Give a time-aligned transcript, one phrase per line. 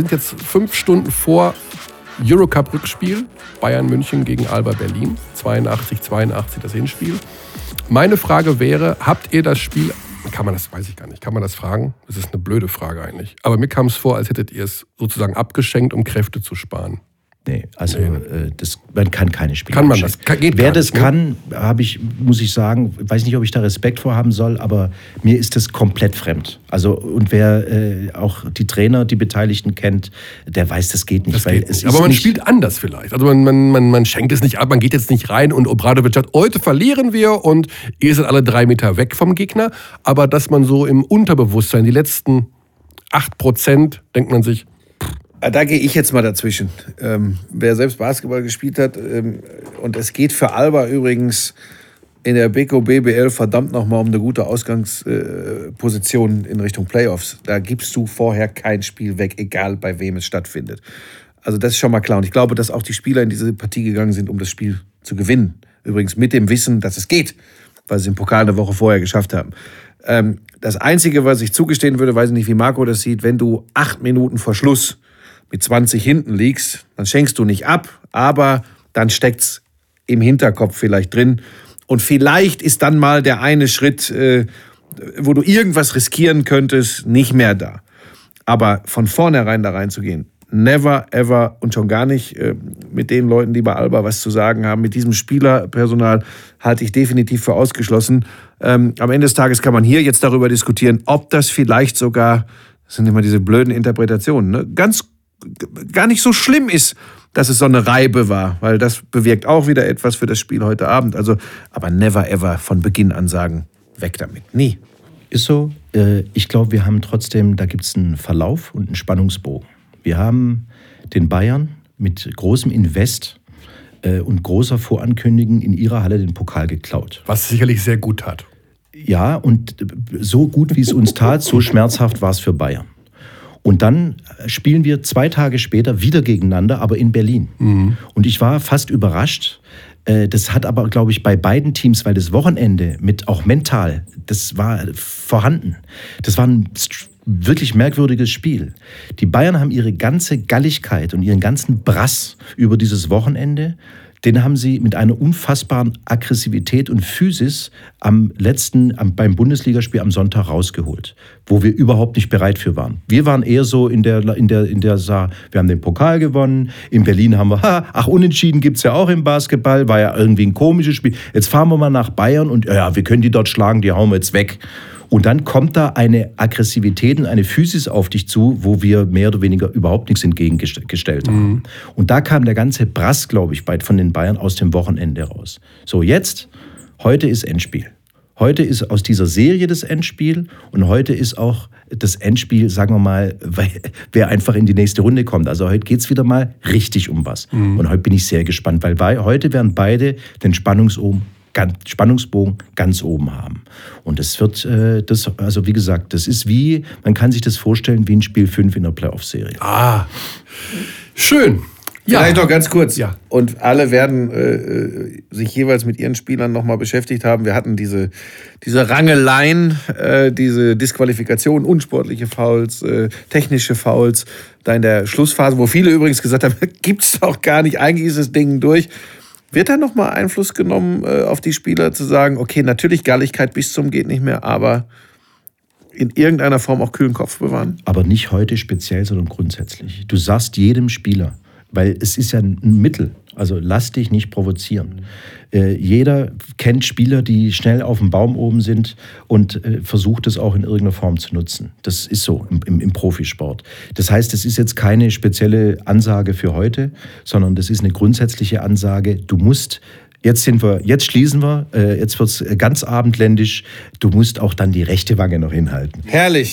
[0.00, 1.54] sind jetzt fünf Stunden vor
[2.24, 3.26] Eurocup-Rückspiel.
[3.60, 5.18] Bayern München gegen Alba Berlin.
[5.34, 7.18] 82, 82 das Hinspiel.
[7.88, 9.92] Meine Frage wäre, habt ihr das Spiel,
[10.32, 11.94] kann man das, weiß ich gar nicht, kann man das fragen?
[12.06, 13.36] Das ist eine blöde Frage eigentlich.
[13.42, 17.00] Aber mir kam es vor, als hättet ihr es sozusagen abgeschenkt, um Kräfte zu sparen.
[17.46, 17.98] Nee, also.
[17.98, 20.18] Äh, das, man kann keine Spiele Kann man das?
[20.18, 23.60] geht Wer das nicht, kann, habe ich, muss ich sagen, weiß nicht, ob ich da
[23.60, 24.90] Respekt vor haben soll, aber
[25.22, 26.60] mir ist das komplett fremd.
[26.68, 30.10] Also und wer äh, auch die Trainer, die Beteiligten kennt,
[30.46, 31.36] der weiß, das geht nicht.
[31.36, 31.86] Das geht nicht.
[31.86, 33.14] aber man spielt anders vielleicht.
[33.14, 35.66] Also man, man, man, man schenkt es nicht ab, man geht jetzt nicht rein und
[35.66, 37.68] Obradovic sagt, heute verlieren wir und
[38.00, 39.70] ihr seid alle drei Meter weg vom Gegner.
[40.02, 42.48] Aber dass man so im Unterbewusstsein die letzten
[43.10, 44.66] acht Prozent denkt man sich,
[45.40, 46.68] da gehe ich jetzt mal dazwischen.
[47.00, 49.40] Ähm, wer selbst Basketball gespielt hat, ähm,
[49.80, 51.54] und es geht für Alba übrigens
[52.22, 57.38] in der Beko BBL verdammt nochmal um eine gute Ausgangsposition äh, in Richtung Playoffs.
[57.44, 60.82] Da gibst du vorher kein Spiel weg, egal bei wem es stattfindet.
[61.42, 62.18] Also das ist schon mal klar.
[62.18, 64.80] Und ich glaube, dass auch die Spieler in diese Partie gegangen sind, um das Spiel
[65.02, 65.54] zu gewinnen.
[65.82, 67.34] Übrigens mit dem Wissen, dass es geht,
[67.88, 69.52] weil sie den Pokal eine Woche vorher geschafft haben.
[70.04, 73.38] Ähm, das Einzige, was ich zugestehen würde, weiß ich nicht, wie Marco das sieht, wenn
[73.38, 74.99] du acht Minuten vor Schluss
[75.50, 78.62] mit 20 hinten liegst, dann schenkst du nicht ab, aber
[78.92, 79.62] dann steckt's
[80.06, 81.40] im Hinterkopf vielleicht drin.
[81.86, 84.46] Und vielleicht ist dann mal der eine Schritt, äh,
[85.18, 87.80] wo du irgendwas riskieren könntest, nicht mehr da.
[88.46, 92.54] Aber von vornherein da reinzugehen, never, ever und schon gar nicht äh,
[92.92, 96.24] mit den Leuten, die bei Alba was zu sagen haben, mit diesem Spielerpersonal
[96.58, 98.24] halte ich definitiv für ausgeschlossen.
[98.60, 102.46] Ähm, am Ende des Tages kann man hier jetzt darüber diskutieren, ob das vielleicht sogar,
[102.86, 105.08] das sind immer diese blöden Interpretationen, ne, ganz
[105.92, 106.94] gar nicht so schlimm ist,
[107.32, 110.64] dass es so eine Reibe war, weil das bewirkt auch wieder etwas für das Spiel
[110.64, 111.14] heute Abend.
[111.14, 111.36] Also,
[111.70, 113.66] aber never ever von Beginn an sagen,
[113.96, 114.54] weg damit.
[114.54, 114.78] Nie.
[115.30, 115.70] Ist so.
[115.94, 119.68] Äh, ich glaube, wir haben trotzdem, da gibt es einen Verlauf und einen Spannungsbogen.
[120.02, 120.66] Wir haben
[121.14, 123.38] den Bayern mit großem Invest
[124.02, 127.22] äh, und großer Vorankündigung in ihrer Halle den Pokal geklaut.
[127.26, 128.44] Was sicherlich sehr gut tat.
[128.92, 129.76] Ja, und
[130.18, 132.86] so gut wie es uns tat, so schmerzhaft war es für Bayern.
[133.62, 134.16] Und dann
[134.46, 137.48] spielen wir zwei Tage später wieder gegeneinander, aber in Berlin.
[137.58, 137.96] Mhm.
[138.14, 139.60] Und ich war fast überrascht.
[140.06, 144.04] Äh, das hat aber, glaube ich, bei beiden Teams, weil das Wochenende mit auch mental,
[144.26, 145.76] das war vorhanden.
[146.22, 146.68] Das war ein
[147.26, 148.74] wirklich merkwürdiges Spiel.
[149.18, 153.76] Die Bayern haben ihre ganze Galligkeit und ihren ganzen Brass über dieses Wochenende
[154.24, 157.70] den haben sie mit einer unfassbaren Aggressivität und Physis
[158.00, 161.14] am letzten, am, beim Bundesligaspiel am Sonntag rausgeholt,
[161.46, 162.98] wo wir überhaupt nicht bereit für waren.
[163.08, 166.18] Wir waren eher so in der, in der, in der Saar, wir haben den Pokal
[166.18, 170.00] gewonnen, in Berlin haben wir, ha, ach, unentschieden gibt es ja auch im Basketball, war
[170.00, 171.14] ja irgendwie ein komisches Spiel.
[171.32, 174.10] Jetzt fahren wir mal nach Bayern und ja, wir können die dort schlagen, die hauen
[174.10, 174.58] wir jetzt weg.
[175.10, 179.28] Und dann kommt da eine Aggressivität und eine Physis auf dich zu, wo wir mehr
[179.28, 181.48] oder weniger überhaupt nichts entgegengestellt haben.
[181.48, 181.62] Mhm.
[181.96, 185.60] Und da kam der ganze Brass, glaube ich, von den Bayern aus dem Wochenende raus.
[185.84, 186.48] So, jetzt,
[187.02, 187.86] heute ist Endspiel.
[188.38, 193.00] Heute ist aus dieser Serie das Endspiel und heute ist auch das Endspiel, sagen wir
[193.00, 193.36] mal,
[194.12, 195.48] wer einfach in die nächste Runde kommt.
[195.48, 197.48] Also heute geht es wieder mal richtig um was.
[197.52, 197.80] Mhm.
[197.80, 201.22] Und heute bin ich sehr gespannt, weil heute werden beide den Spannungsohm
[201.52, 203.62] ganz, Spannungsbogen ganz oben haben.
[204.04, 207.56] Und das wird, äh, das, also wie gesagt, das ist wie, man kann sich das
[207.56, 209.56] vorstellen wie ein Spiel 5 in der Playoff-Serie.
[209.60, 210.06] Ah,
[211.14, 211.60] schön.
[212.06, 212.20] Ja.
[212.20, 212.96] Vielleicht noch ganz kurz.
[212.96, 213.16] Ja.
[213.28, 217.44] Und alle werden äh, äh sich jeweils mit ihren Spielern nochmal beschäftigt haben.
[217.44, 218.10] Wir hatten diese,
[218.64, 224.24] diese Rangeleien, äh, diese Disqualifikation, unsportliche Fouls, äh, technische Fouls,
[224.64, 228.08] da in der Schlussphase, wo viele übrigens gesagt haben, gibt es doch gar nicht, eigentlich
[228.08, 228.88] ist das Ding durch.
[229.52, 233.72] Wird da nochmal Einfluss genommen äh, auf die Spieler, zu sagen, okay, natürlich Galligkeit bis
[233.72, 234.86] zum geht nicht mehr, aber
[235.92, 237.78] in irgendeiner Form auch kühlen Kopf bewahren?
[237.84, 240.06] Aber nicht heute speziell, sondern grundsätzlich.
[240.06, 241.36] Du sagst jedem Spieler,
[241.72, 243.12] weil es ist ja ein Mittel.
[243.36, 245.02] Also lass dich nicht provozieren.
[245.52, 248.96] Äh, jeder kennt Spieler, die schnell auf dem Baum oben sind
[249.28, 251.70] und äh, versucht es auch in irgendeiner Form zu nutzen.
[251.82, 253.62] Das ist so im, im, im Profisport.
[253.94, 256.90] Das heißt, es ist jetzt keine spezielle Ansage für heute,
[257.24, 259.16] sondern das ist eine grundsätzliche Ansage.
[259.16, 259.80] Du musst
[260.22, 263.64] Jetzt sind wir, jetzt schließen wir, äh, jetzt wird es ganz abendländisch.
[264.00, 266.02] Du musst auch dann die rechte Wange noch hinhalten.
[266.04, 266.52] Herrlich.